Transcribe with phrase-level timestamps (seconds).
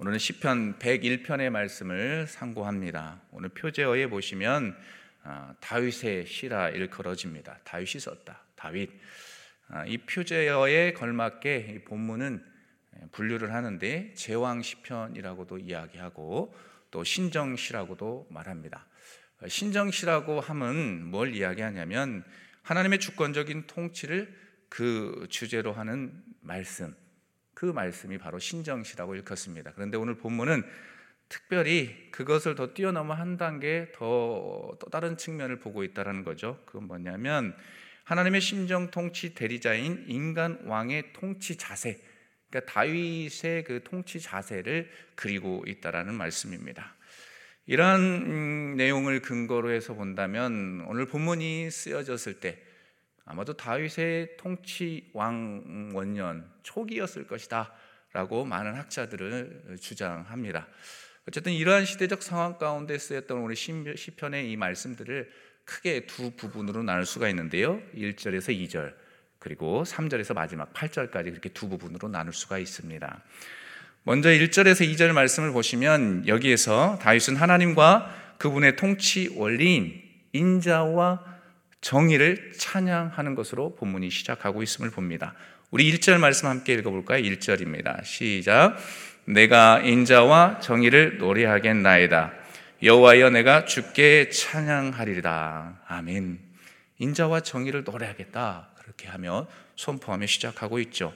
[0.00, 3.20] 오늘은 시편 101편의 말씀을 상고합니다.
[3.32, 4.78] 오늘 표제어에 보시면
[5.24, 7.58] 아, 다윗의 시라 일컬어집니다.
[7.64, 8.44] 다윗이 썼다.
[8.54, 8.92] 다윗.
[9.66, 12.44] 아, 이 표제어에 걸맞게 이 본문은
[13.10, 16.54] 분류를 하는데 제왕 시편이라고도 이야기하고
[16.92, 18.86] 또 신정시라고도 말합니다.
[19.48, 22.22] 신정시라고 하면 뭘 이야기하냐면
[22.62, 24.32] 하나님의 주권적인 통치를
[24.68, 26.94] 그 주제로 하는 말씀,
[27.58, 29.72] 그 말씀이 바로 신정시라고 읽혔습니다.
[29.74, 30.62] 그런데 오늘 본문은
[31.28, 36.62] 특별히 그것을 더 뛰어넘어 한 단계 더 또 다른 측면을 보고 있다는 거죠.
[36.66, 37.56] 그건 뭐냐면
[38.04, 42.00] 하나님의 심정 통치 대리자인 인간 왕의 통치 자세,
[42.48, 46.94] 그러니까 다윗의 그 통치 자세를 그리고 있다라는 말씀입니다.
[47.66, 52.62] 이러한 음, 내용을 근거로 해서 본다면 오늘 본문이 쓰여졌을 때
[53.30, 60.66] 아마도 다윗의 통치 왕 원년 초기였을 것이다라고 많은 학자들을 주장합니다.
[61.28, 65.30] 어쨌든 이러한 시대적 상황 가운데 쓰였던 우리 시편의 이 말씀들을
[65.66, 67.82] 크게 두 부분으로 나눌 수가 있는데요.
[67.94, 68.94] 1절에서 2절
[69.38, 73.22] 그리고 3절에서 마지막 8절까지 그렇게 두 부분으로 나눌 수가 있습니다.
[74.04, 81.37] 먼저 1절에서 2절 말씀을 보시면 여기에서 다윗은 하나님과 그분의 통치 원리인 인자와
[81.80, 85.34] 정의를 찬양하는 것으로 본문이 시작하고 있음을 봅니다.
[85.70, 87.22] 우리 1절 말씀 함께 읽어볼까요?
[87.22, 88.04] 1절입니다.
[88.04, 88.76] 시작.
[89.24, 92.32] 내가 인자와 정의를 노래하겠나이다.
[92.82, 95.80] 여호와여 내가 주께 찬양하리라.
[95.86, 96.38] 아멘.
[96.98, 98.70] 인자와 정의를 노래하겠다.
[98.80, 101.12] 그렇게 하며 선포하며 시작하고 있죠.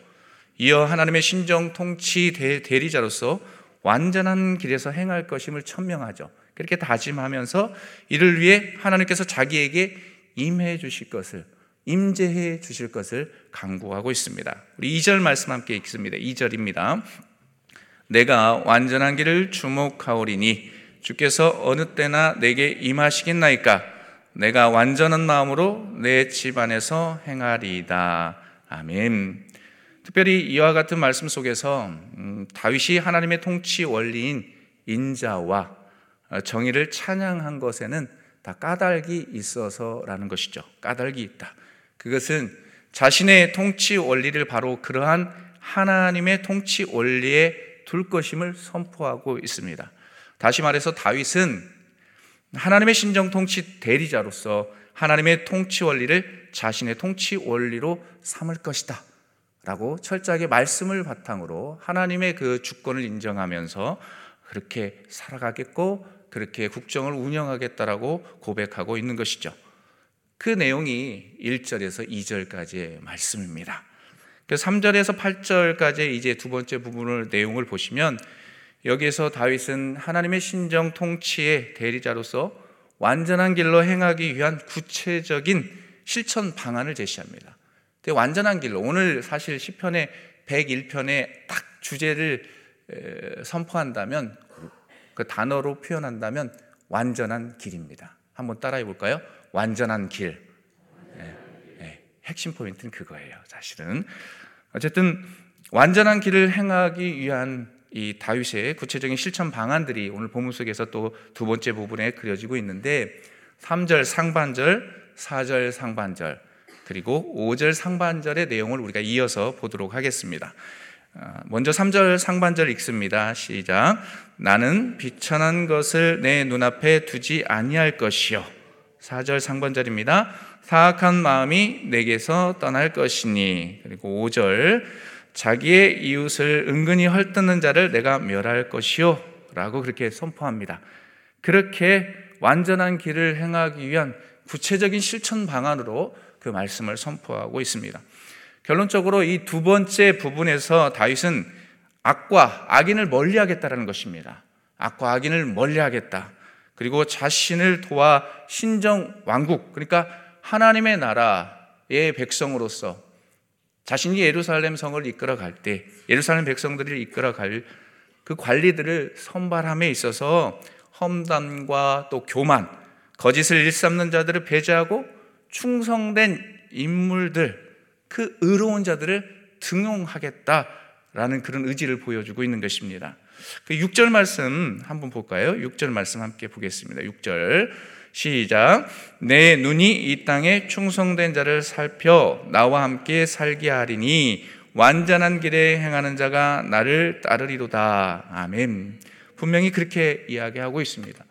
[0.58, 3.41] 이어 하나님의 신정 통치 대리자로서
[3.82, 6.30] 완전한 길에서 행할 것임을 천명하죠.
[6.54, 7.72] 그렇게 다짐하면서
[8.10, 11.44] 이를 위해 하나님께서 자기에게 임해 주실 것을
[11.84, 14.62] 임재해 주실 것을 강구하고 있습니다.
[14.78, 16.16] 우리 2절 말씀 함께 읽습니다.
[16.16, 17.02] 2절입니다.
[18.06, 23.83] 내가 완전한 길을 주목하오리니 주께서 어느 때나 내게 임하시겠나이까
[24.34, 28.38] 내가 완전한 마음으로 내 집안에서 행하리이다.
[28.69, 29.49] 아멘.
[30.04, 34.44] 특별히 이와 같은 말씀 속에서 음, 다윗이 하나님의 통치 원리인
[34.87, 35.76] 인자와
[36.44, 38.09] 정의를 찬양한 것에는
[38.42, 40.62] 다 까닭이 있어서라는 것이죠.
[40.80, 41.54] 까닭이 있다.
[41.97, 42.56] 그것은
[42.91, 49.91] 자신의 통치 원리를 바로 그러한 하나님의 통치 원리에 둘 것임을 선포하고 있습니다.
[50.38, 51.70] 다시 말해서 다윗은
[52.54, 59.00] 하나님의 신정 통치 대리자로서 하나님의 통치 원리를 자신의 통치 원리로 삼을 것이다.
[59.64, 64.00] 라고 철저하게 말씀을 바탕으로 하나님의 그 주권을 인정하면서
[64.48, 69.54] 그렇게 살아가겠고 그렇게 국정을 운영하겠다라고 고백하고 있는 것이죠.
[70.38, 73.84] 그 내용이 1절에서 2절까지의 말씀입니다.
[74.47, 78.19] 그 3절에서 8절까지 이제 두 번째 부분을 내용을 보시면
[78.87, 82.59] 여기에서 다윗은 하나님의 신정 통치의 대리자로서
[82.99, 85.70] 완전한 길로 행하기 위한 구체적인
[86.06, 87.59] 실천 방안을 제시합니다.
[88.09, 90.09] 완전한 길로 오늘 사실 시편의
[90.47, 92.43] 101편의 딱 주제를
[93.44, 94.37] 선포한다면
[95.15, 96.53] 그 단어로 표현한다면
[96.89, 98.17] 완전한 길입니다.
[98.34, 99.21] 한번 따라해 볼까요?
[99.53, 100.41] 완전한 길.
[101.17, 101.37] 네,
[101.78, 103.37] 네, 핵심 포인트는 그거예요.
[103.47, 104.05] 사실은
[104.73, 105.23] 어쨌든
[105.71, 111.73] 완전한 길을 행하기 위한 이 다윗의 구체적인 실천 방안들이 오늘 본문 속에서 또 두 번째
[111.73, 113.11] 부분에 그려지고 있는데
[113.61, 116.41] 3절 상반절, 4절 상반절,
[116.87, 120.53] 그리고 5절 상반절의 내용을 우리가 이어서 보도록 하겠습니다.
[121.15, 123.34] 아, 먼저 3절 상반절 읽습니다.
[123.34, 123.99] 시작.
[124.37, 128.43] 나는 비천한 것을 내 눈앞에 두지 아니할 것이요.
[128.99, 130.33] 4절 상반절입니다.
[130.62, 133.81] 사악한 마음이 내게서 떠날 것이니.
[133.83, 134.84] 그리고 5절
[135.34, 139.23] 자기의 이웃을 은근히 헐뜯는 자를 내가 멸할 것이요.
[139.55, 140.81] 라고 그렇게 선포합니다.
[141.43, 142.09] 그렇게
[142.41, 144.15] 완전한 길을 행하기 위한
[144.49, 148.00] 구체적인 실천 방안으로 그 말씀을 선포하고 있습니다.
[148.62, 151.47] 결론적으로 이 두 번째 부분에서 다윗은
[152.03, 154.43] 악과 악인을 멀리 하겠다라는 것입니다.
[154.79, 156.31] 악과 악인을 멀리 하겠다.
[156.75, 160.09] 그리고 자신을 도와 신정 왕국 그러니까
[160.41, 163.03] 하나님의 나라의 백성으로서
[163.85, 167.65] 자신이 예루살렘 성을 이끌어 갈 때 예루살렘 백성들을 이끌어 갈
[168.25, 170.61] 그 관리들을 선발함에 있어서
[171.00, 172.69] 험담과 또 교만,
[173.19, 175.05] 거짓을 일삼는 자들을 배제하고
[175.50, 177.71] 충성된 인물들
[178.12, 179.25] 그 의로운 자들을
[179.61, 183.17] 등용하겠다라는 그런 의지를 보여주고 있는 것입니다.
[183.67, 185.55] 그 6절 말씀 한번 볼까요?
[185.55, 187.00] 6절 말씀 함께 보겠습니다.
[187.00, 187.70] 6절
[188.12, 188.87] 시작.
[189.19, 194.44] 내 눈이 이 땅에 충성된 자를 살펴 나와 함께 살게 하리니
[194.75, 198.26] 완전한 길에 행하는 자가 나를 따르리로다.
[198.31, 199.00] 아멘.
[199.37, 201.25] 분명히 그렇게 이야기하고 있습니다.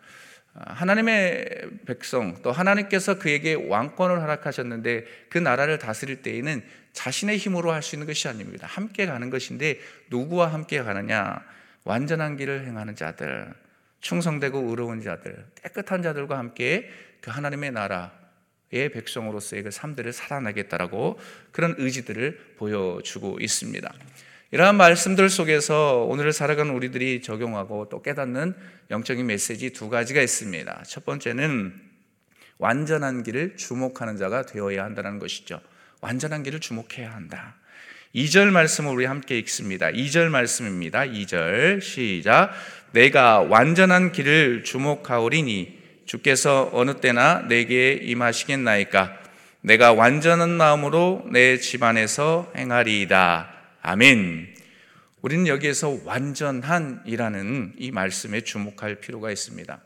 [0.54, 1.46] 아, 하나님의
[1.86, 6.62] 백성 또 하나님께서 그에게 왕권을 허락하셨는데 그 나라를 다스릴 때에는
[6.92, 8.66] 자신의 힘으로 할 수 있는 것이 아닙니다.
[8.66, 11.42] 함께 가는 것인데 누구와 함께 가느냐?
[11.84, 13.52] 완전한 길을 행하는 자들,
[14.00, 16.90] 충성되고 의로운 자들, 깨끗한 자들과 함께
[17.20, 21.18] 그 하나님의 나라의 백성으로서의 그 삶들을 살아나겠다라고
[21.50, 23.92] 그런 의지들을 보여주고 있습니다.
[24.52, 28.54] 이러한 말씀들 속에서 오늘을 살아가는 우리들이 적용하고 또 깨닫는
[28.90, 30.82] 영적인 메시지 두 가지가 있습니다.
[30.86, 31.72] 첫 번째는
[32.58, 35.58] 완전한 길을 주목하는 자가 되어야 한다는 것이죠.
[36.02, 37.56] 완전한 길을 주목해야 한다.
[38.14, 39.90] 2절 말씀을 우리 함께 읽습니다.
[39.90, 41.00] 2절 말씀입니다.
[41.00, 42.50] 2절 시작.
[42.92, 49.18] 내가 완전한 길을 주목하오리니 주께서 어느 때나 내게 임하시겠나이까
[49.62, 53.51] 내가 완전한 마음으로 내 집안에서 행하리이다.
[53.84, 54.54] 아멘.
[55.22, 59.82] 우리는 여기에서 완전한이라는 이 말씀에 주목할 필요가 있습니다.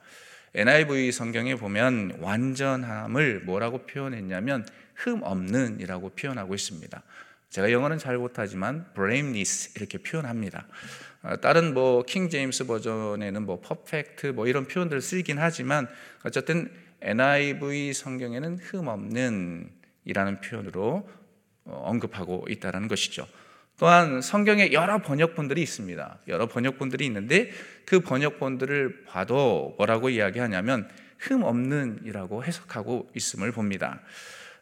[0.55, 7.03] NIV 성경에 보면 완전함을 뭐라고 표현했냐면 흠 없는이라고 표현하고 있습니다.
[7.49, 10.67] 제가 영어는 잘 못하지만 blameless 이렇게 표현합니다.
[11.23, 15.89] 어, 다른 뭐 킹 제임스 버전에는 뭐 perfect 뭐 이런 표현들을 쓰긴 하지만
[16.23, 16.71] 어쨌든
[17.01, 19.71] NIV 성경에는 흠 없는
[20.05, 21.09] 이라는 표현으로
[21.65, 23.27] 어, 언급하고 있다는 것이죠.
[23.79, 26.19] 또한 성경에 여러 번역본들이 있습니다.
[26.29, 27.51] 여러 번역본들이 있는데
[27.85, 30.89] 그 번역본들을 봐도 뭐라고 이야기하냐면
[31.19, 34.01] 흠 없는이라고 해석하고 있음을 봅니다.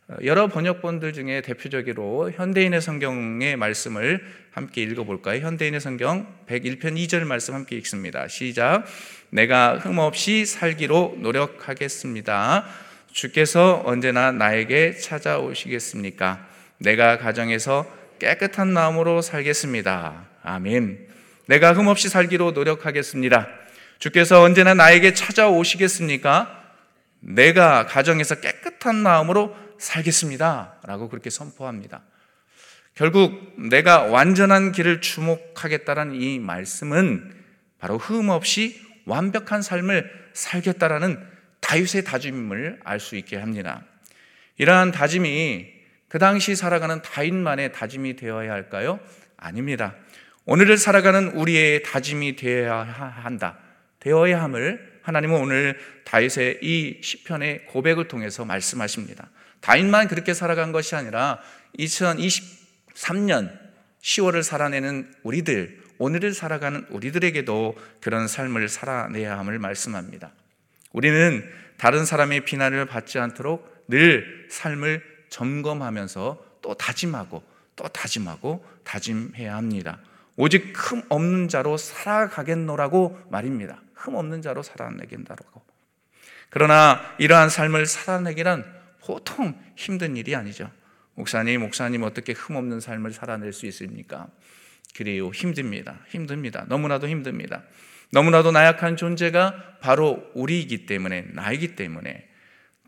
[0.08, 5.40] 어, 여러 번역본들 중에 대표적으로 현대인의 성경의 말씀을 함께 읽어볼까요?
[5.40, 8.28] 현대인의 성경 101편 2절 말씀 함께 읽습니다.
[8.28, 8.84] 시작.
[9.30, 12.66] 내가 흠없이 살기로 노력하겠습니다.
[13.12, 16.46] 주께서 언제나 나에게 찾아오시겠습니까?
[16.78, 20.26] 내가 가정에서 깨끗한 마음으로 살겠습니다.
[20.42, 21.08] 아멘.
[21.46, 23.48] 내가 흠없이 살기로 노력하겠습니다.
[23.98, 26.62] 주께서 언제나 나에게 찾아오시겠습니까?
[27.20, 30.80] 내가 가정에서 깨끗한 마음으로 살겠습니다.
[30.84, 32.02] 라고 그렇게 선포합니다.
[32.94, 37.34] 결국 내가 완전한 길을 주목하겠다는 이 말씀은
[37.78, 41.18] 바로 흠 없이 완벽한 삶을 살겠다라는
[41.60, 43.82] 다윗의 다짐임을 알 수 있게 합니다.
[44.58, 45.73] 이러한 다짐이
[46.14, 49.00] 그 당시 살아가는 다윗만의 다짐이 되어야 할까요?
[49.36, 49.96] 아닙니다.
[50.44, 53.58] 오늘을 살아가는 우리의 다짐이 되어야 한다.
[53.98, 59.28] 되어야 함을 하나님은 오늘 다윗의 이 시편의 고백을 통해서 말씀하십니다.
[59.60, 61.40] 다윗만 그렇게 살아간 것이 아니라
[61.80, 63.50] 2023년
[64.00, 70.30] 10월을 살아내는 우리들, 오늘을 살아가는 우리들에게도 그런 삶을 살아내야 함을 말씀합니다.
[70.92, 71.44] 우리는
[71.76, 77.42] 다른 사람의 비난을 받지 않도록 늘 삶을 점검하면서 또 다짐하고
[77.74, 79.98] 또 다짐하고 다짐해야 합니다.
[80.36, 83.82] 오직 흠 없는 자로 살아가겠노라고 말입니다.
[83.94, 85.62] 흠 없는 자로 살아내겠다고.
[86.50, 88.64] 그러나 이러한 삶을 살아내기란
[89.00, 90.70] 보통 힘든 일이 아니죠.
[91.14, 94.28] 목사님, 목사님 어떻게 흠 없는 삶을 살아낼 수 있습니까?
[94.94, 95.30] 그래요.
[95.30, 95.98] 힘듭니다.
[96.10, 96.64] 힘듭니다.
[96.68, 97.64] 너무나도 힘듭니다.
[98.10, 102.28] 너무나도 나약한 존재가 바로 우리이기 때문에, 나이기 때문에,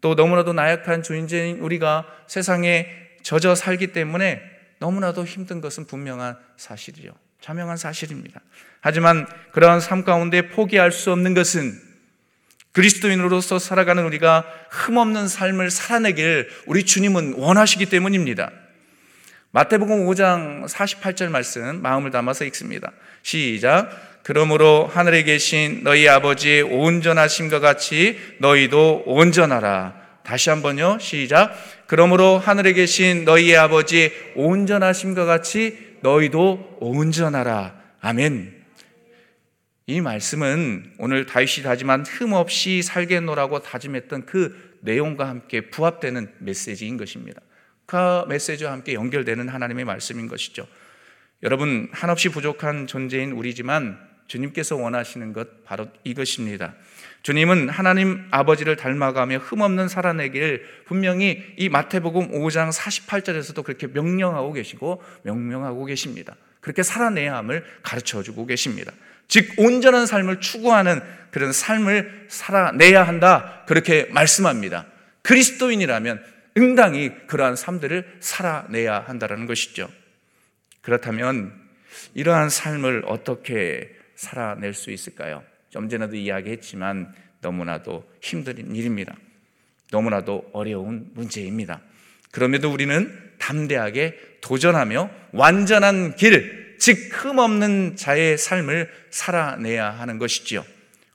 [0.07, 2.87] 또 너무나도 나약한 존재인 우리가 세상에
[3.25, 4.41] 젖어 살기 때문에
[4.79, 7.11] 너무나도 힘든 것은 분명한 사실이죠.
[7.41, 8.41] 자명한 사실입니다.
[8.81, 11.77] 하지만 그러한 삶 가운데 포기할 수 없는 것은
[12.71, 18.53] 그리스도인으로서 살아가는 우리가 흠없는 삶을 살아내길 우리 주님은 원하시기 때문입니다.
[19.51, 22.93] 마태복음 5장 48절 말씀 마음을 담아서 읽습니다.
[23.25, 23.91] 시작.
[24.27, 29.95] 그러므로 하늘에 계신 너희 아버지의 온전하심과 같이 너희도 온전하라.
[30.25, 30.99] 다시 한번요.
[30.99, 31.55] 시작.
[31.87, 37.81] 그러므로 하늘에 계신 너희 아버지의 온전하심과 같이 너희도 온전하라.
[38.01, 38.65] 아멘.
[39.87, 47.41] 이 말씀은 오늘 다윗이 다짐한 흠없이 살겠노라고 다짐했던 그 내용과 함께 부합되는 메시지인 것입니다.
[47.87, 50.67] 그 메시지와 함께 연결되는 하나님의 말씀인 것이죠.
[51.45, 56.75] 여러분, 한없이 부족한 존재인 우리지만 주님께서 원하시는 것 바로 이것입니다.
[57.23, 65.85] 주님은 하나님 아버지를 닮아가며 흠없는 살아내기를 분명히 이 마태복음 5장 48절에서도 그렇게 명령하고 계시고 명명하고
[65.87, 66.37] 계십니다.
[66.61, 68.93] 그렇게 살아내야 함을 가르쳐 주고 계십니다.
[69.29, 73.65] 즉 온전한 삶을 추구하는 그런 삶을 살아내야 한다.
[73.67, 74.87] 그렇게 말씀합니다.
[75.23, 76.23] 그리스도인이라면
[76.57, 79.89] 응당히 그러한 삶들을 살아내야 한다는 것이죠.
[80.81, 81.53] 그렇다면
[82.15, 85.45] 이러한 삶을 어떻게 살아낼 수 있을까요?
[85.71, 89.15] 좀 전에도 이야기했지만 너무나도 힘든 일입니다.
[89.91, 91.81] 너무나도 어려운 문제입니다.
[92.33, 100.65] 그럼에도 우리는 담대하게 도전하며 완전한 길, 즉 흠없는 자의 삶을 살아내야 하는 것이지요.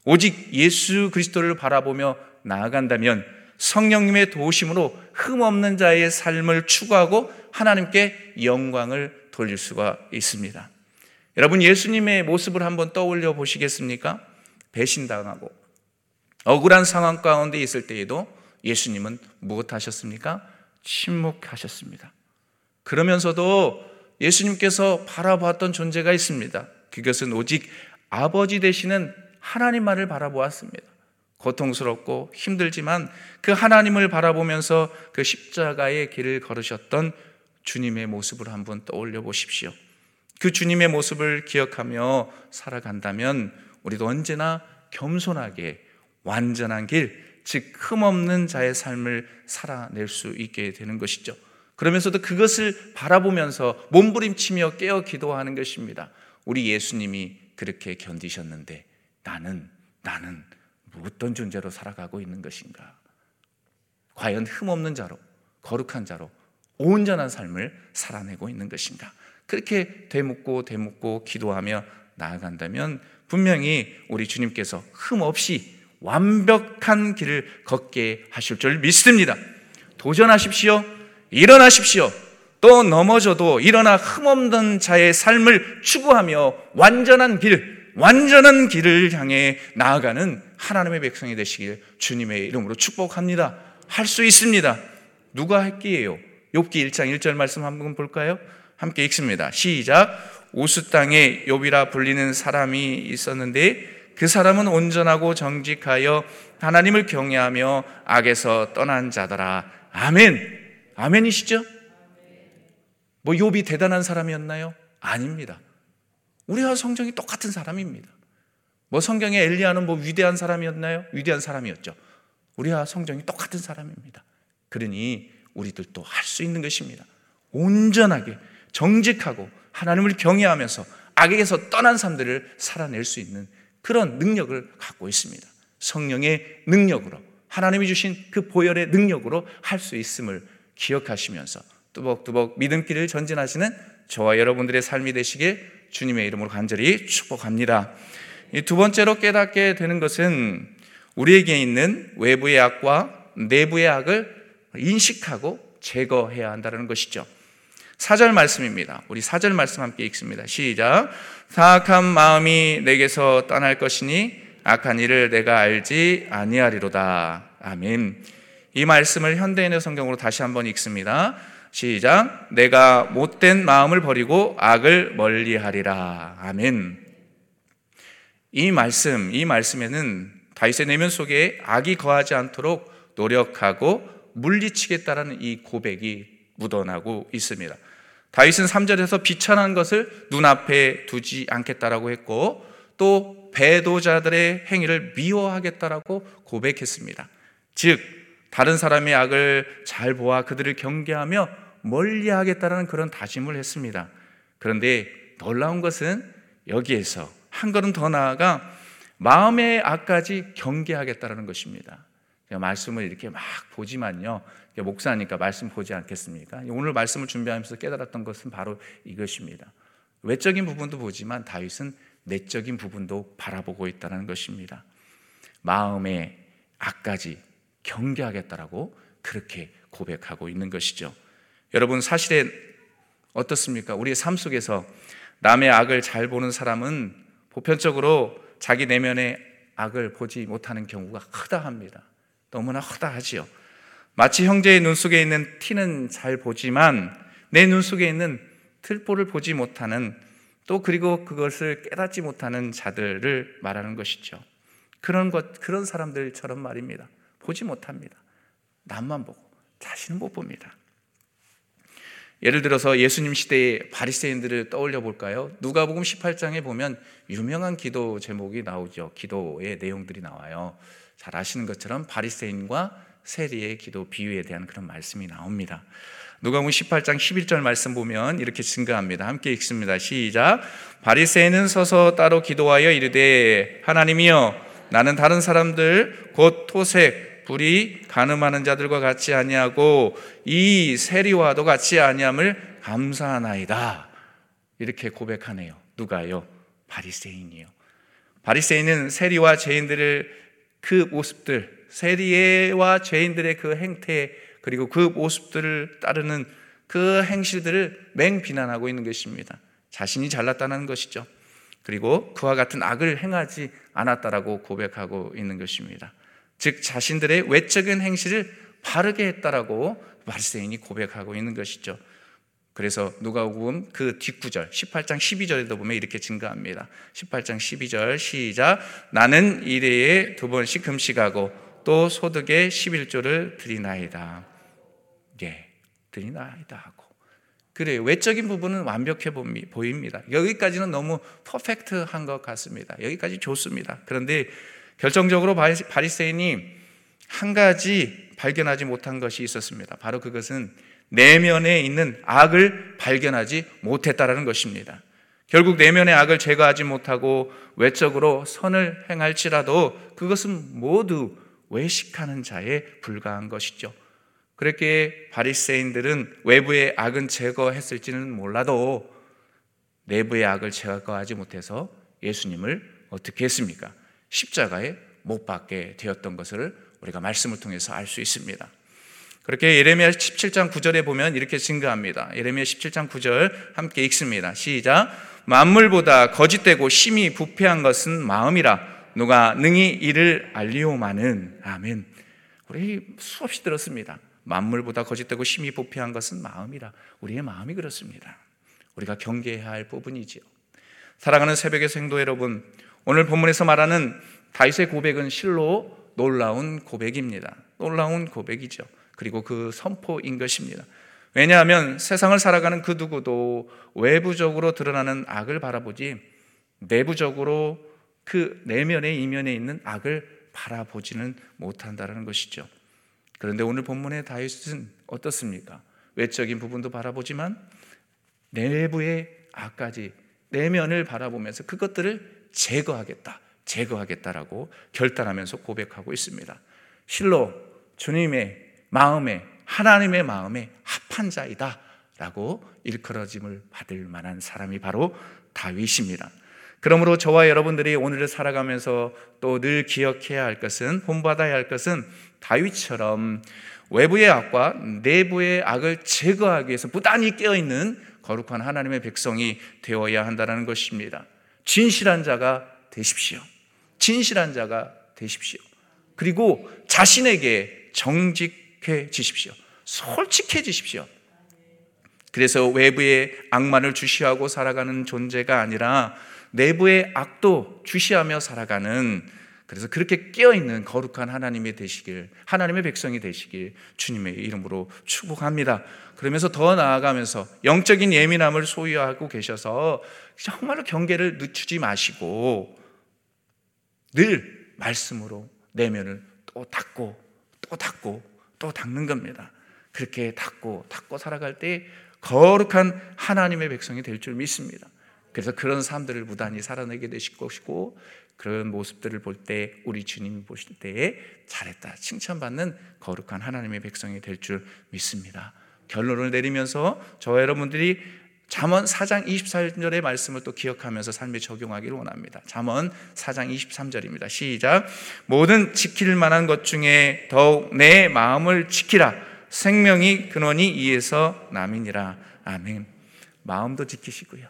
[0.04, 3.26] 오직 예수 그리스도를 바라보며 나아간다면
[3.58, 10.70] 성령님의 도우심으로 흠없는 자의 삶을 추구하고 하나님께 영광을 돌릴 수가 있습니다.
[11.38, 14.20] 여러분 예수님의 모습을 한번 떠올려 보시겠습니까?
[14.72, 15.52] 배신당하고
[16.44, 18.28] 억울한 상황 가운데 있을 때에도
[18.64, 20.48] 예수님은 무엇 하셨습니까?
[20.84, 22.12] 침묵하셨습니다.
[22.84, 23.86] 그러면서도
[24.20, 26.68] 예수님께서 바라보았던 존재가 있습니다.
[26.92, 27.68] 그것은 오직
[28.10, 30.80] 아버지 되시는 하나님만을 바라보았습니다.
[31.38, 33.10] 고통스럽고 힘들지만
[33.42, 37.14] 그 하나님을 바라보면서 그 십자가의 길을 걸으셨던
[37.64, 39.72] 주님의 모습을 한번 떠올려 보십시오.
[40.42, 45.86] 그 주님의 모습을 기억하며 살아간다면 우리도 언제나 겸손하게
[46.24, 51.36] 완전한 길, 즉 흠없는 자의 삶을 살아낼 수 있게 되는 것이죠.
[51.76, 56.10] 그러면서도 그것을 바라보면서 몸부림치며 깨어 기도하는 것입니다.
[56.46, 58.86] 우리 예수님이 그렇게 견디셨는데
[59.24, 59.70] 나는
[60.02, 60.44] 나는
[61.04, 62.98] 어떤 존재로 살아가고 있는 것인가?
[64.16, 65.20] 과연 흠없는 자로
[65.62, 66.32] 거룩한 자로
[66.80, 69.14] 온전한 삶을 살아내고 있는 것인가?
[69.46, 71.84] 그렇게 되묻고 되묻고 기도하며
[72.16, 79.36] 나아간다면 분명히 우리 주님께서 흠 없이 완벽한 길을 걷게 하실 줄 믿습니다.
[79.98, 80.84] 도전하십시오.
[81.30, 82.12] 일어나십시오.
[82.60, 91.36] 또 넘어져도 일어나 흠없는 자의 삶을 추구하며 완전한 길, 완전한 길을 향해 나아가는 하나님의 백성이
[91.36, 93.58] 되시길 주님의 이름으로 축복합니다.
[93.88, 94.80] 할 수 있습니다.
[95.34, 96.18] 누가 했기에요?
[96.54, 98.40] 욥기 1장 1절 말씀 한번 볼까요?
[98.82, 99.52] 함께 읽습니다.
[99.52, 100.10] 시작.
[100.54, 106.24] 우스 땅에 욥이라 불리는 사람이 있었는데 그 사람은 온전하고 정직하여
[106.60, 109.72] 하나님을 경외하며 악에서 떠난 자더라.
[109.92, 110.60] 아멘.
[110.96, 111.64] 아멘이시죠?
[113.22, 114.74] 뭐 욥이 대단한 사람이었나요?
[115.00, 115.60] 아닙니다.
[116.48, 118.10] 우리와 성경이 똑같은 사람입니다.
[118.90, 121.06] 뭐 성경에 엘리야는 뭐 위대한 사람이었나요?
[121.14, 121.96] 위대한 사람이었죠.
[122.56, 124.24] 우리와 성경이 똑같은 사람입니다.
[124.70, 127.06] 그러니 우리들도 할 수 있는 것입니다.
[127.52, 128.40] 온전하게
[128.72, 130.86] 정직하고 하나님을 경외하면서
[131.16, 133.48] 악에서 떠난 삶들을 살아낼 수 있는
[133.82, 135.48] 그런 능력을 갖고 있습니다.
[135.80, 140.42] 성령의 능력으로 하나님이 주신 그 보혈의 능력으로 할 수 있음을
[140.76, 141.60] 기억하시면서
[141.94, 143.70] 뚜벅뚜벅 믿음길을 전진하시는
[144.08, 147.94] 저와 여러분들의 삶이 되시길 주님의 이름으로 간절히 축복합니다.
[148.66, 150.68] 두 번째로 깨닫게 되는 것은
[151.16, 154.42] 우리에게 있는 외부의 악과 내부의 악을
[154.78, 157.26] 인식하고 제거해야 한다는 것이죠.
[158.02, 159.04] 4절 말씀입니다.
[159.10, 160.48] 우리 4절 말씀 함께 읽습니다.
[160.48, 161.12] 시작.
[161.50, 167.44] 사악한 마음이 내게서 떠날 것이니 악한 일을 내가 알지 아니하리로다.
[167.62, 168.24] 아멘.
[168.74, 171.38] 이 말씀을 현대인의 성경으로 다시 한번 읽습니다.
[171.70, 172.48] 시작.
[172.50, 176.40] 내가 못된 마음을 버리고 악을 멀리하리라.
[176.42, 176.98] 아멘.
[178.52, 187.30] 이 말씀, 이 말씀에는 다윗의 내면 속에 악이 거하지 않도록 노력하고 물리치겠다라는 이 고백이 묻어나고
[187.32, 187.76] 있습니다.
[188.32, 192.66] 다윗은 3절에서 비천한 것을 눈앞에 두지 않겠다라고 했고
[192.98, 197.28] 또 배도자들의 행위를 미워하겠다라고 고백했습니다.
[197.76, 198.00] 즉
[198.50, 201.50] 다른 사람의 악을 잘 보아 그들을 경계하며
[201.82, 204.10] 멀리하겠다라는 그런 다짐을 했습니다.
[204.60, 205.08] 그런데
[205.40, 206.24] 놀라운 것은
[206.68, 208.62] 여기에서 한 걸음 더 나아가
[209.18, 212.06] 마음의 악까지 경계하겠다라는 것입니다.
[212.60, 213.42] 말씀을 이렇게 막
[213.74, 214.42] 보지만요.
[214.78, 216.64] 목사니까 말씀 보지 않겠습니까?
[216.70, 219.72] 오늘 말씀을 준비하면서 깨달았던 것은 바로 이것입니다.
[220.24, 224.84] 외적인 부분도 보지만 다윗은 내적인 부분도 바라보고 있다는 것입니다.
[225.62, 226.38] 마음의
[226.80, 227.42] 악까지
[227.84, 231.14] 경계하겠다라고 그렇게 고백하고 있는 것이죠.
[231.74, 232.50] 여러분 사실에
[233.34, 233.96] 어떻습니까?
[233.96, 234.86] 우리의 삶 속에서
[235.40, 237.16] 남의 악을 잘 보는 사람은
[237.50, 239.38] 보편적으로 자기 내면의
[239.76, 242.04] 악을 보지 못하는 경우가 크다 합니다.
[242.52, 243.48] 너무나 허다하지요.
[244.14, 247.18] 마치 형제의 눈 속에 있는 티는 잘 보지만
[247.50, 248.40] 내 눈 속에 있는
[248.82, 250.16] 틀보를 보지 못하는
[250.68, 254.42] 또 그리고 그것을 깨닫지 못하는 자들을 말하는 것이죠.
[255.02, 257.10] 그런 것 그런 사람들처럼 말입니다.
[257.40, 258.16] 보지 못합니다.
[258.84, 259.40] 남만 보고
[259.80, 260.76] 자신은 못 봅니다.
[262.44, 265.52] 예를 들어서 예수님 시대의 바리새인들을 떠올려 볼까요?
[265.60, 269.12] 누가복음 18장에 보면 유명한 기도 제목이 나오죠.
[269.14, 270.76] 기도의 내용들이 나와요.
[271.22, 275.84] 잘 아시는 것처럼 바리새인과 세리의 기도 비유에 대한 그런 말씀이 나옵니다.
[276.42, 279.28] 누가복음 18장 11절 말씀 보면 이렇게 증가합니다.
[279.28, 280.00] 함께 읽습니다.
[280.00, 280.62] 시작.
[281.04, 289.36] 바리새인은 서서 따로 기도하여 이르되 하나님이여 나는 다른 사람들 곧 토색 불이 가늠하는 자들과 같이
[289.36, 294.10] 아니하고 이 세리와도 같이 아니함을 감사하나이다.
[294.80, 295.76] 이렇게 고백하네요.
[295.98, 296.48] 누가요?
[296.88, 297.68] 바리새인이요.
[298.42, 300.42] 바리새인은 세리와 죄인들을
[300.82, 306.46] 그 모습들, 세리와 죄인들의 그 행태 그리고 그 모습들을 따르는
[306.88, 309.60] 그 행실들을 맹 비난하고 있는 것입니다.
[309.90, 311.26] 자신이 잘났다는 것이죠.
[311.84, 316.14] 그리고 그와 같은 악을 행하지 않았다라고 고백하고 있는 것입니다.
[316.58, 318.52] 즉 자신들의 외적인 행실을
[318.84, 321.98] 바르게 했다라고 바리새인이 고백하고 있는 것이죠.
[322.82, 326.88] 그래서 누가복음 그 뒷구절 18장 12절에도 보면 이렇게 증가합니다.
[327.14, 328.80] 18장 12절 시작
[329.12, 331.52] 나는 일회에 두 번씩 금식하고
[331.84, 334.48] 또 소득의 11조를 드리나이다.
[335.44, 335.68] 예.
[336.10, 337.06] 드리나이다 하고
[337.74, 339.30] 그래 외적인 부분은 완벽해
[339.70, 340.24] 보입니다.
[340.32, 342.96] 여기까지는 너무 퍼펙트한 것 같습니다.
[343.00, 344.00] 여기까지 좋습니다.
[344.08, 344.48] 그런데
[344.98, 346.66] 결정적으로 바리새인이
[347.28, 349.98] 한 가지 발견하지 못한 것이 있었습니다.
[349.98, 350.76] 바로 그것은
[351.12, 355.04] 내면에 있는 악을 발견하지 못했다라는 것입니다.
[355.48, 361.38] 결국 내면의 악을 제거하지 못하고 외적으로 선을 행할지라도 그것은 모두
[361.70, 363.94] 외식하는 자에 불과한 것이죠.
[364.56, 369.14] 그렇게 바리새인들은 외부의 악은 제거했을지는 몰라도
[370.06, 371.90] 내부의 악을 제거하지 못해서
[372.24, 373.94] 예수님을 어떻게 했습니까?
[374.30, 378.70] 십자가에 못 박게 되었던 것을 우리가 말씀을 통해서 알 수 있습니다.
[379.44, 382.32] 그렇게 예레미야 17장 9절에 보면 이렇게 증거합니다.
[382.36, 384.54] 예레미야 17장 9절 함께 읽습니다.
[384.54, 385.10] 시작.
[385.46, 392.06] 만물보다 거짓되고 심히 부패한 것은 마음이라 누가 능히 이를 알리오마는 아멘.
[392.68, 394.20] 우리 수없이 들었습니다.
[394.44, 396.92] 만물보다 거짓되고 심히 부패한 것은 마음이라.
[397.22, 398.38] 우리의 마음이 그렇습니다.
[398.96, 400.42] 우리가 경계해야 할 부분이지요.
[401.18, 402.64] 사랑하는 새벽의 생도 여러분,
[403.06, 404.20] 오늘 본문에서 말하는
[404.54, 407.56] 다윗의 고백은 실로 놀라운 고백입니다.
[407.78, 408.84] 놀라운 고백이죠.
[409.22, 410.84] 그리고 그 선포인 것입니다.
[411.36, 416.20] 왜냐하면 세상을 살아가는 그 누구도 외부적으로 드러나는 악을 바라보지
[416.80, 417.78] 내부적으로
[418.24, 422.68] 그 내면의 이면에 있는 악을 바라보지는 못한다는 것이죠.
[423.38, 425.84] 그런데 오늘 본문의 다윗은 어떻습니까?
[426.16, 427.60] 외적인 부분도 바라보지만
[428.50, 430.14] 내부의 악까지
[430.50, 436.60] 내면을 바라보면서 그것들을 제거하겠다, 제거하겠다라고 결단하면서 고백하고 있습니다.
[437.06, 437.54] 실로
[437.98, 441.80] 주님의 마음에 하나님의 마음에 합한 자이다
[442.18, 445.16] 라고 일컬어짐을 받을 만한 사람이 바로
[445.54, 446.30] 다윗입니다.
[446.82, 452.06] 그러므로 저와 여러분들이 오늘을 살아가면서 또 늘 기억해야 할 것은 본받아야 할 것은
[452.40, 453.42] 다윗처럼
[453.90, 461.26] 외부의 악과 내부의 악을 제거하기 위해서 부단히 깨어 있는 거룩한 하나님의 백성이 되어야 한다는 것입니다.
[461.66, 463.40] 진실한 자가 되십시오.
[464.00, 465.60] 진실한 자가 되십시오.
[466.16, 469.54] 그리고 자신에게 정직 해지십시오.
[469.86, 471.08] 솔직해지십시오.
[472.32, 476.16] 그래서 외부의 악만을 주시하고 살아가는 존재가 아니라
[476.52, 479.28] 내부의 악도 주시하며 살아가는
[479.68, 485.86] 그래서 그렇게 깨어 있는 거룩한 하나님이 되시길 하나님의 백성이 되시길 주님의 이름으로 축복합니다.
[486.18, 490.04] 그러면서 더 나아가면서 영적인 예민함을 소유하고 계셔서
[490.38, 492.78] 정말로 경계를 늦추지 마시고
[494.14, 497.18] 늘 말씀으로 내면을 또 닫고
[497.62, 498.31] 또 닫고
[498.62, 499.52] 또 닫는 겁니다.
[499.92, 501.86] 그렇게 닫고 닫고 살아갈 때
[502.22, 504.88] 거룩한 하나님의 백성이 될 줄 믿습니다.
[505.34, 507.98] 그래서 그런 사람들을 무단히 살아내게 되실 것이고
[508.38, 514.64] 그런 모습들을 볼 때 우리 주님이 보실 때에 잘했다 칭찬받는 거룩한 하나님의 백성이 될 줄
[514.92, 515.54] 믿습니다.
[515.88, 518.00] 결론을 내리면서 저와 여러분들이
[518.52, 522.42] 잠언 4장 24절의 말씀을 또 기억하면서 삶에 적용하기를 원합니다.
[522.46, 524.28] 잠언 4장 23절입니다.
[524.28, 524.88] 시작.
[525.26, 529.16] 모든 지킬 만한 것 중에 더욱 내 마음을 지키라.
[529.48, 532.18] 생명이 근원이 이에서 남이니라.
[532.44, 532.88] 아멘.
[533.44, 534.46] 마음도 지키시고요.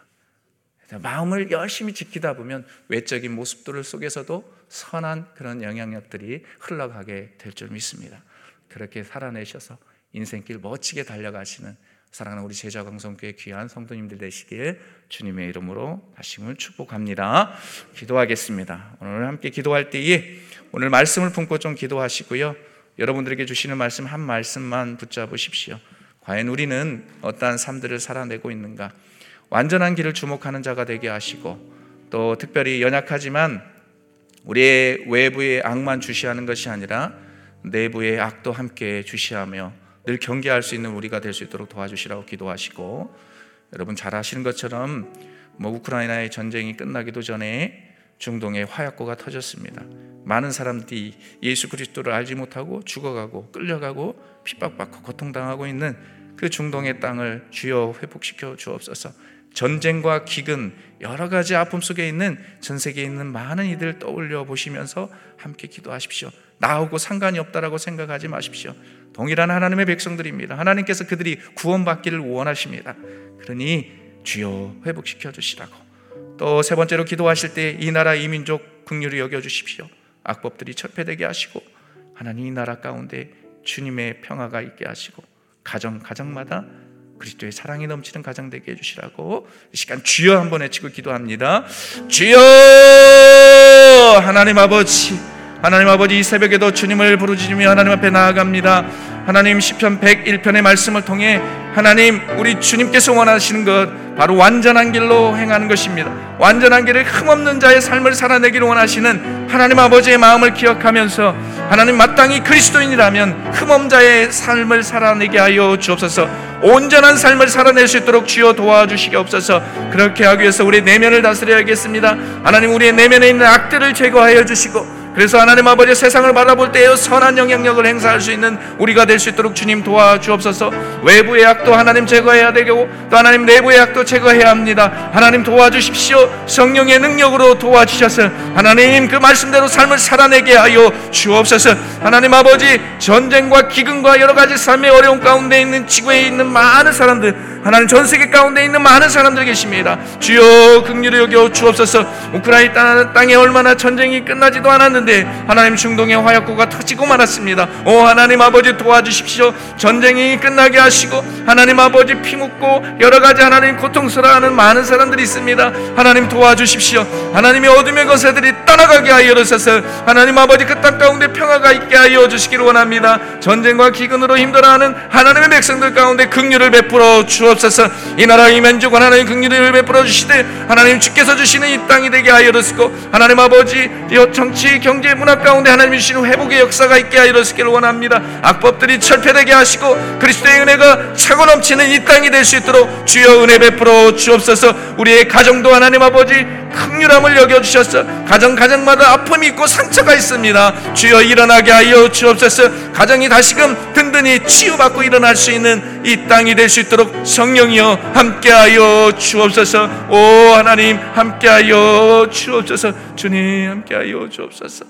[1.00, 8.20] 마음을 열심히 지키다 보면 외적인 모습들 속에서도 선한 그런 영향력들이 흘러가게 될 줄 믿습니다.
[8.66, 9.78] 그렇게 살아내셔서
[10.12, 11.76] 인생길 멋지게 달려가시는
[12.12, 17.54] 사랑하는 우리 제자광성교회 귀한 성도님들 되시길 주님의 이름으로 다시금 축복합니다.
[17.96, 18.98] 기도하겠습니다.
[19.00, 20.36] 오늘 함께 기도할 때에
[20.72, 22.54] 오늘 말씀을 품고 좀 기도하시고요.
[22.98, 25.78] 여러분들에게 주시는 말씀 한 말씀만 붙잡으십시오.
[26.20, 28.92] 과연 우리는 어떠한 삶들을 살아내고 있는가?
[29.48, 31.72] 완전한 길을 주목하는 자가 되게 하시고
[32.10, 33.62] 또 특별히 연약하지만
[34.44, 37.14] 우리의 외부의 악만 주시하는 것이 아니라
[37.62, 43.14] 내부의 악도 함께 주시하며 늘 경계할 수 있는 우리가 될 수 있도록 도와주시라고 기도하시고
[43.74, 45.12] 여러분 잘 아시는 것처럼
[45.56, 49.82] 뭐 우크라이나의 전쟁이 끝나기도 전에 중동에 화약고가 터졌습니다.
[50.24, 55.96] 많은 사람들이 예수 그리스도를 알지 못하고 죽어가고 끌려가고 핍박받고 고통당하고 있는
[56.36, 59.12] 그 중동의 땅을 주여 회복시켜 주옵소서.
[59.54, 65.68] 전쟁과 기근 여러 가지 아픔 속에 있는 전 세계에 있는 많은 이들 떠올려 보시면서 함께
[65.68, 66.30] 기도하십시오.
[66.58, 68.74] 나하고 상관이 없다라고 생각하지 마십시오.
[69.12, 70.56] 동일한 하나님의 백성들입니다.
[70.58, 72.96] 하나님께서 그들이 구원받기를 원하십니다.
[73.40, 73.92] 그러니
[74.24, 75.72] 주여 회복시켜 주시라고.
[76.38, 79.88] 또 세 번째로 기도하실 때 이 나라 이 민족 긍휼히 여겨 주십시오.
[80.24, 81.62] 악법들이 철폐되게 하시고
[82.14, 83.30] 하나님 이 나라 가운데
[83.64, 85.22] 주님의 평화가 있게 하시고
[85.64, 86.64] 가정 가정마다
[87.18, 91.64] 그리스도의 사랑이 넘치는 가정 되게 해 주시라고 이 시간 주여 한번 외치고 기도합니다.
[92.08, 92.38] 주여
[94.22, 95.14] 하나님 아버지
[95.62, 98.84] 하나님 아버지 이 새벽에도 주님을 부르짖으며 하나님 앞에 나아갑니다.
[99.26, 101.40] 하나님 시편 101편의 말씀을 통해
[101.72, 106.10] 하나님 우리 주님께서 원하시는 것 바로 완전한 길로 행하는 것입니다.
[106.38, 111.36] 완전한 길을 흠없는 자의 삶을 살아내기를 원하시는 하나님 아버지의 마음을 기억하면서
[111.70, 116.28] 하나님 마땅히 그리스도인이라면 흠없는 자의 삶을 살아내게 하여 주옵소서.
[116.60, 122.16] 온전한 삶을 살아낼 수 있도록 주여 도와주시게 없어서 그렇게 하기 위해서 우리 내면을 다스려야겠습니다.
[122.42, 127.84] 하나님 우리의 내면에 있는 악들을 제거하여 주시고 그래서 하나님 아버지 세상을 바라볼 때에 선한 영향력을
[127.84, 130.70] 행사할 수 있는 우리가 될 수 있도록 주님 도와주옵소서.
[131.02, 135.10] 외부의 약도 하나님 제거해야 되고 또 하나님 내부의 약도 제거해야 합니다.
[135.12, 136.28] 하나님 도와주십시오.
[136.46, 141.74] 성령의 능력으로 도와주셔서 하나님 그 말씀대로 삶을 살아내게 하여 주옵소서.
[142.02, 147.86] 하나님 아버지 전쟁과 기근과 여러 가지 삶의 어려움 가운데 있는 지구에 있는 많은 사람들 하나님
[147.86, 149.96] 전 세계 가운데 있는 많은 사람들 계십니다.
[150.18, 152.04] 주여 긍휼히 여겨 주옵소서.
[152.32, 155.01] 우크라이나 땅에 얼마나 전쟁이 끝나지도 않았는데
[155.46, 157.68] 하나님 중동의 화약고가 터지고 말았습니다.
[157.86, 159.52] 오 하나님 아버지 도와주십시오.
[159.76, 165.72] 전쟁이 끝나게 하시고 하나님 아버지 피 묻고 여러 가지 하나님 고통스러워하는 많은 사람들이 있습니다.
[165.96, 167.06] 하나님 도와주십시오.
[167.34, 172.64] 하나님의 어둠의 거세들이 떠나가게 하여 주셔서 하나님 아버지 그 땅 가운데 평화가 있게 하여 주시기를
[172.64, 173.18] 원합니다.
[173.40, 177.88] 전쟁과 기근으로 힘들어하는 하나님의 백성들 가운데 긍휼을 베풀어 주옵소서.
[178.18, 182.50] 이 나라 이 민족 하나님 긍휼을 베풀어 주시되 하나님 주께서 주시는 이 땅이 되게 하여
[182.52, 183.88] 주시고 하나님 아버지
[184.32, 188.20] 정치 경제 문화 가운데 하나님 주시는 회복의 역사가 있게 하여 주시기를 원합니다.
[188.42, 194.16] 악법들이 철폐되게 하시고 그리스도의 은혜가 차고 넘치는 이 땅이 될 수 있도록 주여 은혜 베풀어
[194.16, 194.74] 주옵소서.
[194.98, 200.94] 우리의 가정도 하나님 아버지 극률함을 여겨 주셔서 가정 가정마다 아픔이 있고 상처가 있습니다.
[200.94, 202.92] 주여 일어나게 하여 주옵소서.
[202.92, 209.88] 가정이 다시금 든든히 치유받고 일어날 수 있는 이 땅이 될 수 있도록 성령이여 함께하여 주옵소서.
[210.08, 210.16] 오
[210.54, 212.92] 하나님 함께하여 주옵소서.
[213.14, 214.81] 주님 함께하여 주옵소서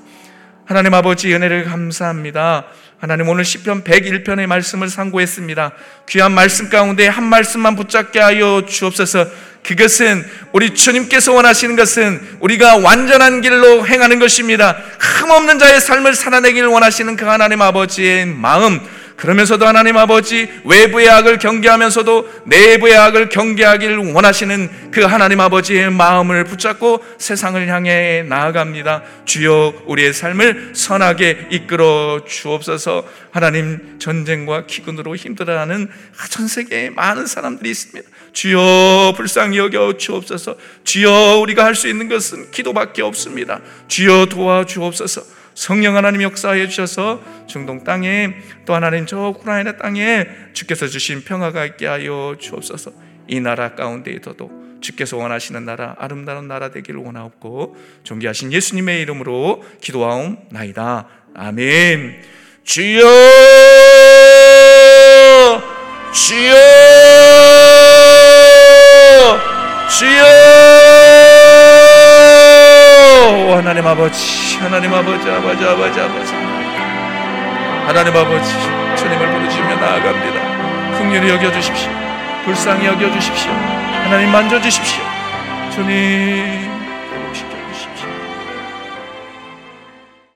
[0.72, 2.64] 하나님 아버지 은혜를 감사합니다.
[2.98, 5.72] 하나님 오늘 시편 101편의 말씀을 상고했습니다.
[6.08, 9.26] 귀한 말씀 가운데 한 말씀만 붙잡게 하여 주옵소서.
[9.62, 14.78] 그것은 우리 주님께서 원하시는 것은 우리가 완전한 길로 행하는 것입니다.
[14.98, 18.80] 흠없는 자의 삶을 살아내기를 원하시는 그 하나님 아버지의 마음,
[19.16, 27.04] 그러면서도 하나님 아버지 외부의 악을 경계하면서도 내부의 악을 경계하기를 원하시는 그 하나님 아버지의 마음을 붙잡고
[27.18, 29.02] 세상을 향해 나아갑니다.
[29.24, 33.06] 주여 우리의 삶을 선하게 이끌어 주옵소서.
[33.30, 35.88] 하나님 전쟁과 기근으로 힘들어하는
[36.30, 38.08] 전 세계에 많은 사람들이 있습니다.
[38.32, 40.56] 주여 불쌍히 여겨 주옵소서.
[40.84, 43.60] 주여 우리가 할 수 있는 것은 기도밖에 없습니다.
[43.88, 45.22] 주여 도와 주옵소서.
[45.62, 48.34] 성령 하나님 역사해 주셔서 중동 땅에
[48.66, 52.90] 또 하나님 저 우크라이나 땅에 주께서 주신 평화가 있게 하여 주옵소서.
[53.28, 61.06] 이 나라 가운데에서도 주께서 원하시는 나라 아름다운 나라 되기를 원하옵고 존귀하신 예수님의 이름으로 기도하옵나이다.
[61.36, 62.22] 아멘.
[62.64, 63.04] 주여
[66.12, 66.56] 주여
[69.88, 70.22] 주여
[73.58, 76.32] 하나님 아버지 하나님 아버지 아버지 아버지 아버지.
[77.84, 78.52] 하나님 아버지
[78.96, 80.98] 주님을 부르시며 나아갑니다.
[80.98, 81.90] 긍휼히 여겨주십시오.
[82.44, 83.50] 불쌍히 여겨주십시오.
[84.04, 85.02] 하나님 만져주십시오.
[85.74, 86.61] 주님